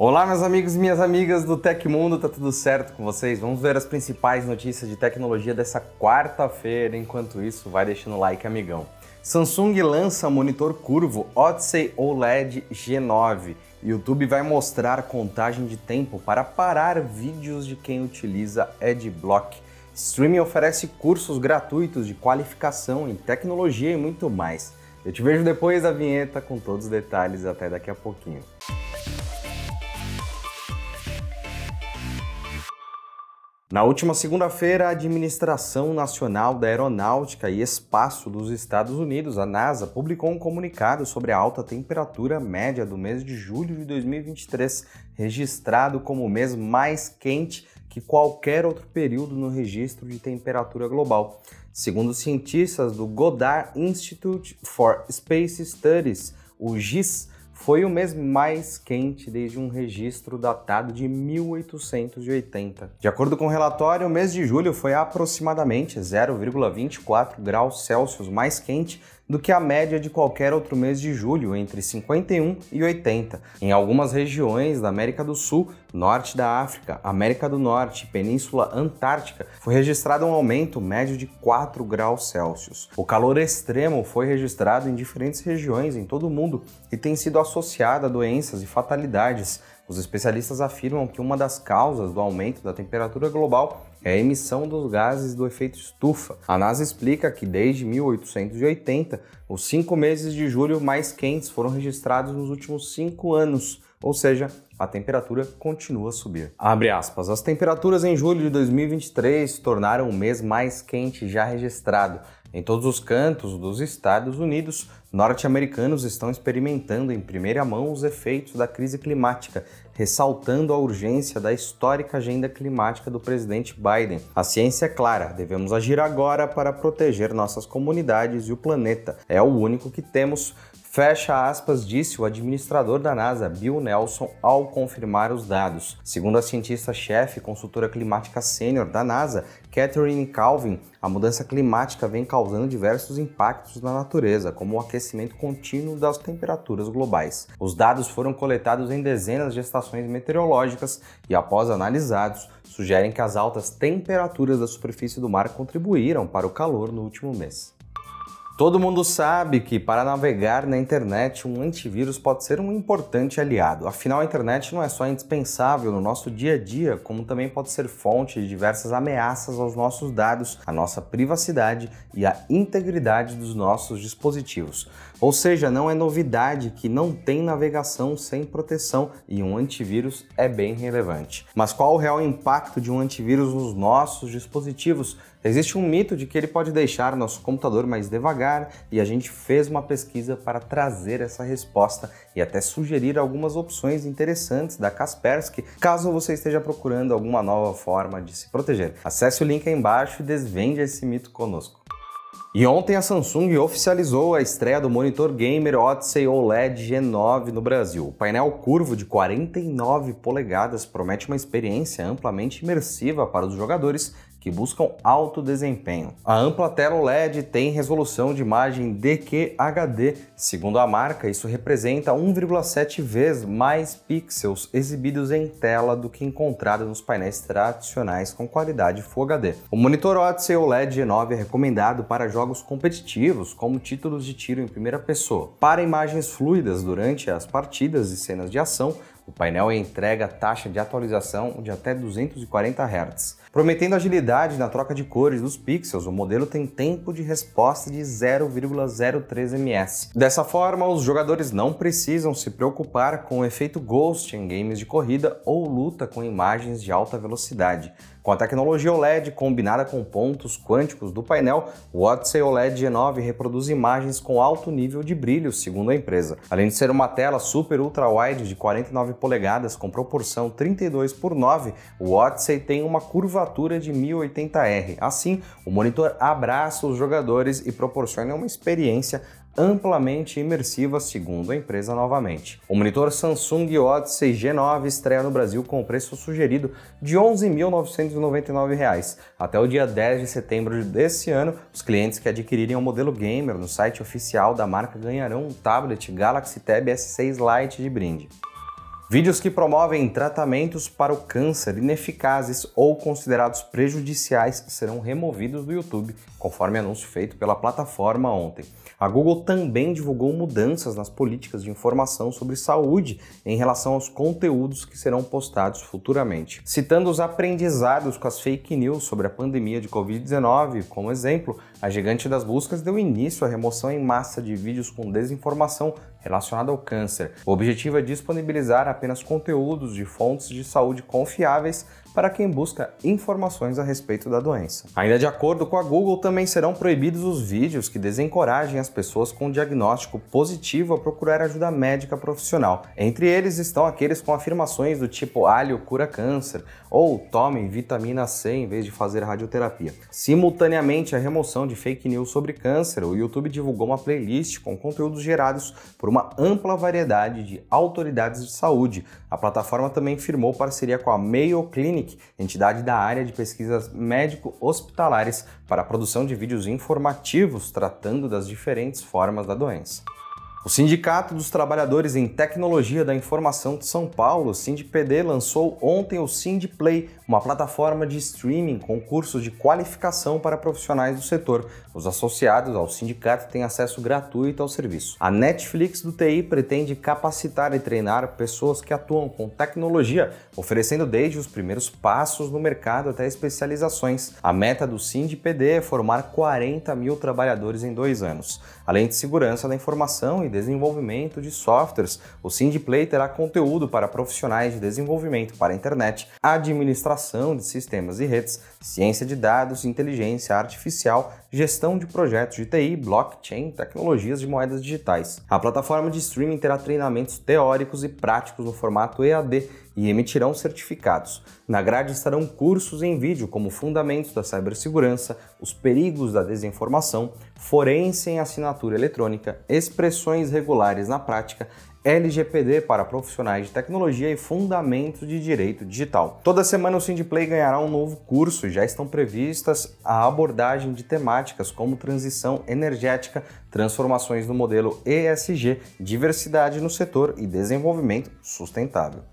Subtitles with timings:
[0.00, 3.40] Olá, meus amigos e minhas amigas do Tecmundo, tá tudo certo com vocês?
[3.40, 6.96] Vamos ver as principais notícias de tecnologia dessa quarta-feira.
[6.96, 8.86] Enquanto isso, vai deixando o like, amigão.
[9.24, 13.56] Samsung lança monitor curvo Odyssey OLED G9.
[13.82, 19.60] YouTube vai mostrar contagem de tempo para parar vídeos de quem utiliza Adblock.
[19.96, 24.74] Streaming oferece cursos gratuitos de qualificação em tecnologia e muito mais.
[25.04, 27.44] Eu te vejo depois da vinheta com todos os detalhes.
[27.44, 28.44] Até daqui a pouquinho.
[33.70, 39.86] Na última segunda-feira, a Administração Nacional da Aeronáutica e Espaço dos Estados Unidos, a NASA,
[39.86, 46.00] publicou um comunicado sobre a alta temperatura média do mês de julho de 2023, registrado
[46.00, 51.42] como o mês mais quente que qualquer outro período no registro de temperatura global.
[51.70, 59.30] Segundo cientistas do Goddard Institute for Space Studies, o GIS, foi o mês mais quente
[59.30, 62.92] desde um registro datado de 1880.
[63.00, 68.60] De acordo com o relatório, o mês de julho foi aproximadamente 0,24 graus Celsius mais
[68.60, 73.40] quente do que a média de qualquer outro mês de julho, entre 51 e 80.
[73.60, 78.70] Em algumas regiões da América do Sul, norte da África, América do Norte e Península
[78.72, 82.88] Antártica, foi registrado um aumento médio de 4 graus Celsius.
[82.96, 87.38] O calor extremo foi registrado em diferentes regiões em todo o mundo e tem sido
[87.38, 89.60] associado a doenças e fatalidades.
[89.86, 94.66] Os especialistas afirmam que uma das causas do aumento da temperatura global é a emissão
[94.66, 96.36] dos gases do efeito estufa.
[96.46, 102.34] A NASA explica que desde 1880, os cinco meses de julho mais quentes foram registrados
[102.34, 106.52] nos últimos cinco anos, ou seja, a temperatura continua a subir.
[106.56, 107.28] Abre aspas.
[107.28, 112.20] As temperaturas em julho de 2023 se tornaram o mês mais quente já registrado.
[112.54, 118.54] Em todos os cantos dos Estados Unidos, norte-americanos estão experimentando em primeira mão os efeitos
[118.54, 119.64] da crise climática,
[119.94, 124.20] ressaltando a urgência da histórica agenda climática do presidente Biden.
[124.34, 129.16] A ciência é clara, devemos agir agora para proteger nossas comunidades e o planeta.
[129.28, 130.54] É o único que temos.
[130.90, 135.98] Fecha aspas, disse o administrador da NASA, Bill Nelson, ao confirmar os dados.
[136.02, 142.24] Segundo a cientista-chefe e consultora climática sênior da NASA, Catherine Calvin, a mudança climática vem
[142.24, 147.46] causando diversos impactos na natureza, como o aquecimento contínuo das temperaturas globais.
[147.60, 153.36] Os dados foram coletados em dezenas de estações meteorológicas e, após analisados, sugerem que as
[153.36, 157.76] altas temperaturas da superfície do mar contribuíram para o calor no último mês.
[158.58, 163.86] Todo mundo sabe que para navegar na internet um antivírus pode ser um importante aliado.
[163.86, 167.70] Afinal, a internet não é só indispensável no nosso dia a dia, como também pode
[167.70, 173.54] ser fonte de diversas ameaças aos nossos dados, à nossa privacidade e à integridade dos
[173.54, 174.90] nossos dispositivos.
[175.20, 180.48] Ou seja, não é novidade que não tem navegação sem proteção e um antivírus é
[180.48, 181.44] bem relevante.
[181.56, 185.16] Mas qual o real impacto de um antivírus nos nossos dispositivos?
[185.42, 189.28] Existe um mito de que ele pode deixar nosso computador mais devagar e a gente
[189.28, 195.64] fez uma pesquisa para trazer essa resposta e até sugerir algumas opções interessantes da Kaspersky,
[195.80, 198.94] caso você esteja procurando alguma nova forma de se proteger.
[199.02, 201.87] Acesse o link aí embaixo e desvende esse mito conosco.
[202.58, 208.08] E ontem a Samsung oficializou a estreia do monitor gamer Odyssey OLED G9 no Brasil.
[208.08, 214.50] O painel curvo de 49 polegadas promete uma experiência amplamente imersiva para os jogadores que
[214.50, 216.14] buscam alto desempenho.
[216.24, 220.16] A ampla tela OLED tem resolução de imagem DQHD.
[220.36, 226.84] Segundo a marca, isso representa 1,7 vezes mais pixels exibidos em tela do que encontrado
[226.84, 229.54] nos painéis tradicionais com qualidade Full HD.
[229.70, 234.68] O monitor Odyssey OLED G9 é recomendado para jogos competitivos, como títulos de tiro em
[234.68, 235.50] primeira pessoa.
[235.58, 238.96] Para imagens fluidas durante as partidas e cenas de ação,
[239.28, 243.38] o painel entrega taxa de atualização de até 240 Hz.
[243.58, 247.98] Prometendo agilidade na troca de cores dos pixels, o modelo tem tempo de resposta de
[247.98, 250.10] 0,03 ms.
[250.14, 254.86] Dessa forma, os jogadores não precisam se preocupar com o efeito Ghost em games de
[254.86, 257.92] corrida ou luta com imagens de alta velocidade.
[258.28, 263.70] Com a tecnologia OLED combinada com pontos quânticos do painel, o Odyssey OLED G9 reproduz
[263.70, 266.36] imagens com alto nível de brilho, segundo a empresa.
[266.50, 271.34] Além de ser uma tela super ultra wide de 49 polegadas com proporção 32 por
[271.34, 274.98] 9, o Odyssey tem uma curvatura de 1080R.
[275.00, 279.22] Assim, o monitor abraça os jogadores e proporciona uma experiência
[279.58, 282.60] amplamente imersiva, segundo a empresa novamente.
[282.68, 286.70] O monitor Samsung Odyssey G9 estreia no Brasil com o preço sugerido
[287.02, 289.18] de R$ 11.999.
[289.36, 293.10] Até o dia 10 de setembro desse ano, os clientes que adquirirem o um modelo
[293.10, 298.28] gamer no site oficial da marca ganharão um tablet Galaxy Tab S6 Lite de brinde.
[299.10, 306.14] Vídeos que promovem tratamentos para o câncer ineficazes ou considerados prejudiciais serão removidos do YouTube,
[306.38, 308.64] conforme anúncio feito pela plataforma ontem.
[308.98, 314.84] A Google também divulgou mudanças nas políticas de informação sobre saúde em relação aos conteúdos
[314.84, 316.60] que serão postados futuramente.
[316.64, 321.88] Citando os aprendizados com as fake news sobre a pandemia de Covid-19 como exemplo, a
[321.88, 326.78] gigante das buscas deu início à remoção em massa de vídeos com desinformação relacionada ao
[326.78, 327.32] câncer.
[327.46, 331.86] O objetivo é disponibilizar apenas conteúdos de fontes de saúde confiáveis
[332.18, 334.88] para quem busca informações a respeito da doença.
[334.96, 339.30] Ainda de acordo com a Google, também serão proibidos os vídeos que desencorajem as pessoas
[339.30, 342.82] com diagnóstico positivo a procurar ajuda médica profissional.
[342.96, 348.50] Entre eles estão aqueles com afirmações do tipo alho cura câncer ou tomem vitamina C
[348.50, 349.94] em vez de fazer radioterapia.
[350.10, 355.22] Simultaneamente à remoção de fake news sobre câncer, o YouTube divulgou uma playlist com conteúdos
[355.22, 359.04] gerados por uma ampla variedade de autoridades de saúde.
[359.30, 362.07] A plataforma também firmou parceria com a Mayo Clinic,
[362.38, 369.02] entidade da área de pesquisas médico-hospitalares, para a produção de vídeos informativos tratando das diferentes
[369.02, 370.02] formas da doença.
[370.68, 376.28] O Sindicato dos Trabalhadores em Tecnologia da Informação de São Paulo, SindPD, lançou ontem o
[376.28, 381.70] SindPlay, uma plataforma de streaming com cursos de qualificação para profissionais do setor.
[381.94, 385.16] Os associados ao sindicato têm acesso gratuito ao serviço.
[385.18, 391.38] A Netflix do TI pretende capacitar e treinar pessoas que atuam com tecnologia, oferecendo desde
[391.38, 394.34] os primeiros passos no mercado até especializações.
[394.42, 398.60] A meta do SindPD é formar 40 mil trabalhadores em dois anos.
[398.86, 404.74] Além de segurança da informação e desenvolvimento de softwares, o SindPlay terá conteúdo para profissionais
[404.74, 411.32] de desenvolvimento para a internet, administração de sistemas e redes, ciência de dados, inteligência artificial,
[411.50, 415.40] gestão de projetos de TI, blockchain, tecnologias de moedas digitais.
[415.48, 421.42] A plataforma de streaming terá treinamentos teóricos e práticos no formato EAD e emitirão certificados.
[421.66, 428.30] Na grade estarão cursos em vídeo como fundamentos da cibersegurança, os perigos da desinformação, forense
[428.30, 431.66] em assinatura eletrônica, expressões regulares na prática,
[432.04, 436.40] LGPD para profissionais de tecnologia e fundamentos de direito digital.
[436.44, 441.02] Toda semana o Sindplay ganhará um novo curso e já estão previstas a abordagem de
[441.02, 449.24] temáticas como transição energética, transformações no modelo ESG, diversidade no setor e desenvolvimento sustentável.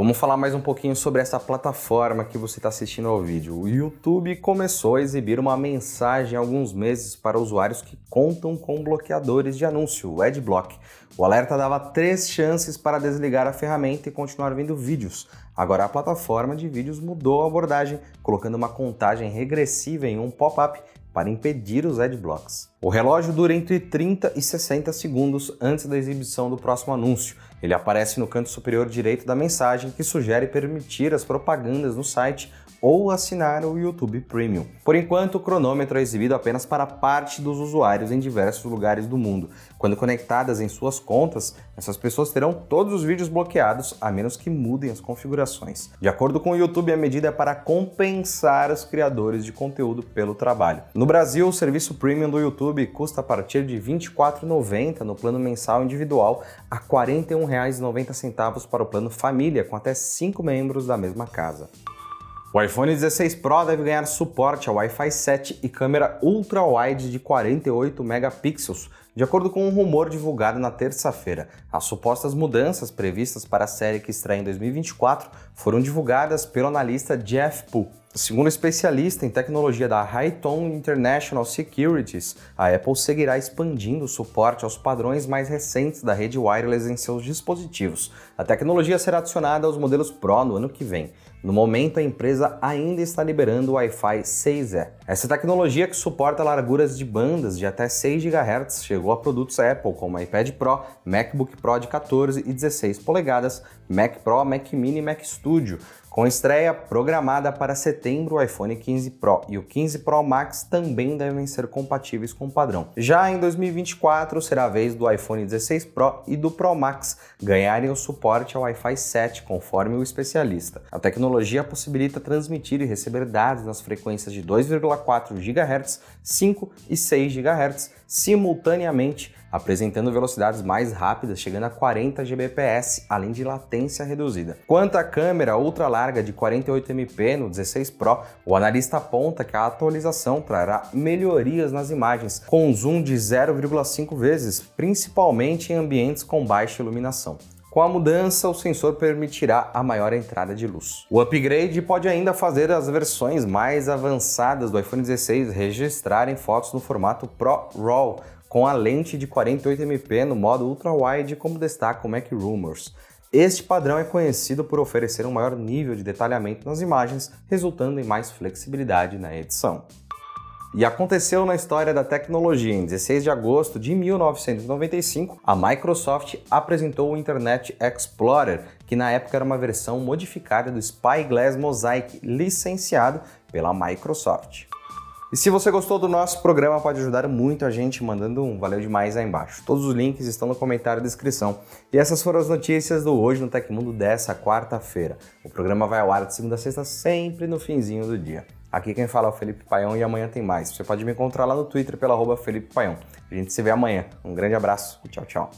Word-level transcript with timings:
Vamos 0.00 0.16
falar 0.16 0.38
mais 0.38 0.54
um 0.54 0.62
pouquinho 0.62 0.96
sobre 0.96 1.20
essa 1.20 1.38
plataforma 1.38 2.24
que 2.24 2.38
você 2.38 2.58
está 2.58 2.70
assistindo 2.70 3.06
ao 3.06 3.20
vídeo. 3.20 3.54
O 3.54 3.68
YouTube 3.68 4.34
começou 4.36 4.96
a 4.96 5.02
exibir 5.02 5.38
uma 5.38 5.58
mensagem 5.58 6.38
há 6.38 6.40
alguns 6.40 6.72
meses 6.72 7.14
para 7.14 7.38
usuários 7.38 7.82
que 7.82 7.98
contam 8.08 8.56
com 8.56 8.82
bloqueadores 8.82 9.58
de 9.58 9.66
anúncio, 9.66 10.10
o 10.10 10.22
Adblock. 10.22 10.78
O 11.18 11.22
alerta 11.22 11.54
dava 11.54 11.78
três 11.78 12.30
chances 12.30 12.78
para 12.78 12.98
desligar 12.98 13.46
a 13.46 13.52
ferramenta 13.52 14.08
e 14.08 14.12
continuar 14.12 14.54
vendo 14.54 14.74
vídeos. 14.74 15.28
Agora 15.54 15.84
a 15.84 15.88
plataforma 15.88 16.56
de 16.56 16.66
vídeos 16.66 16.98
mudou 16.98 17.42
a 17.42 17.46
abordagem, 17.46 18.00
colocando 18.22 18.54
uma 18.54 18.70
contagem 18.70 19.30
regressiva 19.30 20.08
em 20.08 20.18
um 20.18 20.30
pop-up 20.30 20.80
para 21.12 21.28
impedir 21.28 21.84
os 21.84 21.98
adblocks. 21.98 22.70
O 22.80 22.88
relógio 22.88 23.32
dura 23.32 23.52
entre 23.52 23.78
30 23.78 24.32
e 24.34 24.40
60 24.40 24.92
segundos 24.92 25.52
antes 25.60 25.84
da 25.84 25.98
exibição 25.98 26.48
do 26.48 26.56
próximo 26.56 26.94
anúncio. 26.94 27.36
Ele 27.62 27.74
aparece 27.74 28.18
no 28.18 28.26
canto 28.26 28.48
superior 28.48 28.88
direito 28.88 29.26
da 29.26 29.34
mensagem 29.34 29.90
que 29.90 30.02
sugere 30.02 30.46
permitir 30.46 31.12
as 31.12 31.24
propagandas 31.24 31.96
no 31.96 32.04
site 32.04 32.52
ou 32.80 33.10
assinar 33.10 33.64
o 33.64 33.78
YouTube 33.78 34.20
Premium. 34.20 34.66
Por 34.84 34.94
enquanto, 34.94 35.36
o 35.36 35.40
cronômetro 35.40 35.98
é 35.98 36.02
exibido 36.02 36.34
apenas 36.34 36.64
para 36.64 36.86
parte 36.86 37.42
dos 37.42 37.58
usuários 37.58 38.10
em 38.10 38.18
diversos 38.18 38.64
lugares 38.64 39.06
do 39.06 39.18
mundo. 39.18 39.50
Quando 39.78 39.96
conectadas 39.96 40.60
em 40.60 40.68
suas 40.68 40.98
contas, 40.98 41.54
essas 41.76 41.96
pessoas 41.96 42.30
terão 42.30 42.52
todos 42.52 42.92
os 42.92 43.02
vídeos 43.02 43.28
bloqueados, 43.28 43.94
a 44.00 44.10
menos 44.10 44.36
que 44.36 44.50
mudem 44.50 44.90
as 44.90 45.00
configurações. 45.00 45.90
De 46.00 46.08
acordo 46.08 46.40
com 46.40 46.52
o 46.52 46.56
YouTube, 46.56 46.92
a 46.92 46.96
medida 46.96 47.28
é 47.28 47.32
para 47.32 47.54
compensar 47.54 48.70
os 48.70 48.84
criadores 48.84 49.44
de 49.44 49.52
conteúdo 49.52 50.02
pelo 50.02 50.34
trabalho. 50.34 50.82
No 50.94 51.06
Brasil, 51.06 51.48
o 51.48 51.52
serviço 51.52 51.94
Premium 51.94 52.30
do 52.30 52.38
YouTube 52.38 52.86
custa 52.88 53.20
a 53.20 53.24
partir 53.24 53.64
de 53.64 53.76
R$ 53.76 53.98
24,90 53.98 55.00
no 55.00 55.14
plano 55.14 55.38
mensal 55.38 55.82
individual 55.84 56.42
a 56.70 56.76
R$ 56.76 56.82
41,90 56.88 58.66
para 58.68 58.82
o 58.82 58.86
plano 58.86 59.10
família, 59.10 59.64
com 59.64 59.76
até 59.76 59.94
5 59.94 60.42
membros 60.42 60.86
da 60.86 60.96
mesma 60.96 61.26
casa. 61.26 61.68
O 62.52 62.60
iPhone 62.60 62.92
16 62.92 63.36
Pro 63.36 63.64
deve 63.64 63.84
ganhar 63.84 64.04
suporte 64.06 64.68
ao 64.68 64.74
Wi-Fi 64.74 65.08
7 65.08 65.60
e 65.62 65.68
câmera 65.68 66.18
ultra-wide 66.20 67.08
de 67.08 67.20
48 67.20 68.02
megapixels, 68.02 68.90
de 69.14 69.22
acordo 69.22 69.48
com 69.48 69.68
um 69.68 69.70
rumor 69.70 70.10
divulgado 70.10 70.58
na 70.58 70.68
terça-feira. 70.68 71.48
As 71.70 71.84
supostas 71.84 72.34
mudanças 72.34 72.90
previstas 72.90 73.44
para 73.44 73.66
a 73.66 73.68
série 73.68 74.00
que 74.00 74.10
estreia 74.10 74.40
em 74.40 74.42
2024 74.42 75.30
foram 75.54 75.80
divulgadas 75.80 76.44
pelo 76.44 76.66
analista 76.66 77.16
Jeff 77.16 77.70
Poole. 77.70 78.00
Segundo 78.12 78.48
especialista 78.48 79.24
em 79.24 79.30
tecnologia 79.30 79.88
da 79.88 80.02
Highton 80.02 80.66
International 80.70 81.44
Securities, 81.44 82.34
a 82.58 82.66
Apple 82.66 82.96
seguirá 82.96 83.38
expandindo 83.38 84.04
o 84.04 84.08
suporte 84.08 84.64
aos 84.64 84.76
padrões 84.76 85.24
mais 85.24 85.48
recentes 85.48 86.02
da 86.02 86.12
rede 86.12 86.36
wireless 86.36 86.90
em 86.90 86.96
seus 86.96 87.22
dispositivos. 87.22 88.10
A 88.36 88.42
tecnologia 88.42 88.98
será 88.98 89.18
adicionada 89.18 89.64
aos 89.64 89.78
modelos 89.78 90.10
Pro 90.10 90.44
no 90.44 90.56
ano 90.56 90.68
que 90.68 90.82
vem. 90.82 91.12
No 91.42 91.54
momento, 91.54 91.98
a 91.98 92.02
empresa 92.02 92.58
ainda 92.60 93.00
está 93.00 93.24
liberando 93.24 93.72
o 93.72 93.74
Wi-Fi 93.76 94.20
6E. 94.20 94.88
Essa 95.06 95.26
tecnologia, 95.26 95.88
que 95.88 95.96
suporta 95.96 96.42
larguras 96.42 96.98
de 96.98 97.04
bandas 97.04 97.58
de 97.58 97.64
até 97.64 97.88
6 97.88 98.22
GHz, 98.22 98.84
chegou 98.84 99.10
a 99.10 99.16
produtos 99.16 99.58
Apple 99.58 99.94
como 99.94 100.20
iPad 100.20 100.50
Pro, 100.52 100.82
MacBook 101.02 101.56
Pro 101.56 101.78
de 101.78 101.88
14 101.88 102.40
e 102.40 102.52
16 102.52 102.98
polegadas, 102.98 103.62
Mac 103.88 104.18
Pro, 104.18 104.44
Mac 104.44 104.70
Mini 104.74 104.98
e 104.98 105.02
Mac 105.02 105.24
Studio. 105.24 105.78
Com 106.10 106.26
estreia 106.26 106.74
programada 106.74 107.52
para 107.52 107.72
setembro, 107.72 108.34
o 108.34 108.42
iPhone 108.42 108.74
15 108.74 109.10
Pro 109.12 109.42
e 109.48 109.56
o 109.56 109.62
15 109.62 110.00
Pro 110.00 110.20
Max 110.24 110.64
também 110.64 111.16
devem 111.16 111.46
ser 111.46 111.68
compatíveis 111.68 112.32
com 112.32 112.46
o 112.46 112.50
padrão. 112.50 112.88
Já 112.96 113.30
em 113.30 113.38
2024, 113.38 114.42
será 114.42 114.64
a 114.64 114.68
vez 114.68 114.92
do 114.92 115.08
iPhone 115.08 115.44
16 115.44 115.84
Pro 115.84 116.20
e 116.26 116.36
do 116.36 116.50
Pro 116.50 116.74
Max 116.74 117.16
ganharem 117.40 117.90
o 117.90 117.96
suporte 117.96 118.56
ao 118.56 118.64
Wi-Fi 118.64 118.96
7, 118.96 119.42
conforme 119.44 119.94
o 119.94 120.02
especialista. 120.02 120.82
A 120.90 120.98
tecnologia 120.98 121.29
possibilita 121.64 122.20
transmitir 122.20 122.80
e 122.80 122.84
receber 122.84 123.24
dados 123.24 123.64
nas 123.64 123.80
frequências 123.80 124.32
de 124.32 124.42
2,4 124.42 125.34
GHz, 125.34 126.00
5 126.22 126.70
e 126.88 126.96
6 126.96 127.32
GHz 127.34 127.90
simultaneamente, 128.06 129.34
apresentando 129.52 130.12
velocidades 130.12 130.62
mais 130.62 130.92
rápidas, 130.92 131.38
chegando 131.38 131.64
a 131.64 131.70
40 131.70 132.24
Gbps, 132.24 133.06
além 133.08 133.30
de 133.30 133.44
latência 133.44 134.04
reduzida. 134.04 134.58
Quanto 134.66 134.96
à 134.96 135.04
câmera 135.04 135.56
ultra 135.56 135.86
larga 135.86 136.22
de 136.22 136.32
48MP 136.32 137.36
no 137.36 137.48
16 137.48 137.90
Pro, 137.90 138.22
o 138.44 138.56
analista 138.56 138.96
aponta 138.96 139.44
que 139.44 139.56
a 139.56 139.66
atualização 139.66 140.40
trará 140.40 140.88
melhorias 140.92 141.70
nas 141.70 141.90
imagens, 141.90 142.40
com 142.40 142.72
zoom 142.72 143.02
de 143.02 143.14
0,5 143.14 144.16
vezes, 144.16 144.60
principalmente 144.60 145.72
em 145.72 145.76
ambientes 145.76 146.22
com 146.22 146.44
baixa 146.44 146.82
iluminação. 146.82 147.38
Com 147.70 147.80
a 147.80 147.88
mudança, 147.88 148.48
o 148.48 148.54
sensor 148.54 148.94
permitirá 148.94 149.70
a 149.72 149.80
maior 149.80 150.12
entrada 150.12 150.56
de 150.56 150.66
luz. 150.66 151.06
O 151.08 151.20
upgrade 151.20 151.80
pode 151.80 152.08
ainda 152.08 152.34
fazer 152.34 152.72
as 152.72 152.88
versões 152.88 153.44
mais 153.44 153.88
avançadas 153.88 154.72
do 154.72 154.78
iPhone 154.80 155.02
16 155.02 155.52
registrarem 155.52 156.34
fotos 156.34 156.72
no 156.72 156.80
formato 156.80 157.28
Pro 157.28 157.68
RAW, 157.78 158.22
com 158.48 158.66
a 158.66 158.72
lente 158.72 159.16
de 159.16 159.28
48MP 159.28 160.24
no 160.24 160.34
modo 160.34 160.66
ultra-wide, 160.66 161.36
como 161.36 161.60
destaca 161.60 162.04
o 162.04 162.10
Mac 162.10 162.26
Rumors. 162.32 162.92
Este 163.32 163.62
padrão 163.62 163.96
é 163.96 164.02
conhecido 164.02 164.64
por 164.64 164.80
oferecer 164.80 165.24
um 165.24 165.30
maior 165.30 165.54
nível 165.54 165.94
de 165.94 166.02
detalhamento 166.02 166.68
nas 166.68 166.80
imagens, 166.80 167.30
resultando 167.48 168.00
em 168.00 168.04
mais 168.04 168.32
flexibilidade 168.32 169.16
na 169.16 169.32
edição. 169.36 169.84
E 170.72 170.84
aconteceu 170.84 171.44
na 171.44 171.56
história 171.56 171.92
da 171.92 172.04
tecnologia. 172.04 172.72
Em 172.72 172.84
16 172.84 173.24
de 173.24 173.30
agosto 173.30 173.76
de 173.76 173.92
1995, 173.92 175.40
a 175.44 175.56
Microsoft 175.56 176.36
apresentou 176.48 177.10
o 177.10 177.16
Internet 177.16 177.76
Explorer, 177.80 178.62
que 178.86 178.94
na 178.94 179.10
época 179.10 179.36
era 179.36 179.44
uma 179.44 179.58
versão 179.58 179.98
modificada 179.98 180.70
do 180.70 180.80
Spyglass 180.80 181.56
Mosaic, 181.56 182.20
licenciado 182.22 183.20
pela 183.50 183.74
Microsoft. 183.74 184.66
E 185.32 185.36
se 185.36 185.50
você 185.50 185.72
gostou 185.72 185.98
do 185.98 186.06
nosso 186.06 186.40
programa, 186.40 186.80
pode 186.80 187.00
ajudar 187.00 187.26
muito 187.26 187.64
a 187.64 187.70
gente 187.70 188.02
mandando 188.04 188.44
um 188.44 188.56
valeu 188.56 188.80
demais 188.80 189.16
aí 189.16 189.26
embaixo. 189.26 189.64
Todos 189.66 189.84
os 189.84 189.94
links 189.94 190.26
estão 190.26 190.46
no 190.46 190.54
comentário 190.54 191.02
da 191.02 191.06
descrição. 191.06 191.58
E 191.92 191.98
essas 191.98 192.22
foram 192.22 192.38
as 192.38 192.48
notícias 192.48 193.02
do 193.02 193.12
Hoje 193.20 193.40
no 193.40 193.48
Tecmundo 193.48 193.92
dessa 193.92 194.36
quarta-feira. 194.36 195.18
O 195.44 195.50
programa 195.50 195.88
vai 195.88 195.98
ao 195.98 196.12
ar 196.12 196.26
de 196.26 196.34
segunda 196.34 196.54
a 196.54 196.58
sexta, 196.58 196.84
sempre 196.84 197.48
no 197.48 197.58
finzinho 197.58 198.06
do 198.06 198.16
dia. 198.16 198.44
Aqui 198.72 198.94
quem 198.94 199.08
fala 199.08 199.26
é 199.26 199.30
o 199.30 199.32
Felipe 199.32 199.64
Paião 199.64 199.96
e 199.96 200.02
amanhã 200.02 200.28
tem 200.28 200.42
mais. 200.42 200.70
Você 200.70 200.84
pode 200.84 201.04
me 201.04 201.12
encontrar 201.12 201.44
lá 201.44 201.54
no 201.54 201.64
Twitter 201.64 201.96
pela 201.96 202.14
arroba 202.14 202.36
Felipe 202.36 202.72
Paião. 202.72 202.96
A 203.30 203.34
gente 203.34 203.52
se 203.52 203.60
vê 203.62 203.70
amanhã. 203.70 204.04
Um 204.24 204.34
grande 204.34 204.54
abraço 204.54 205.00
e 205.04 205.08
tchau, 205.08 205.24
tchau. 205.24 205.50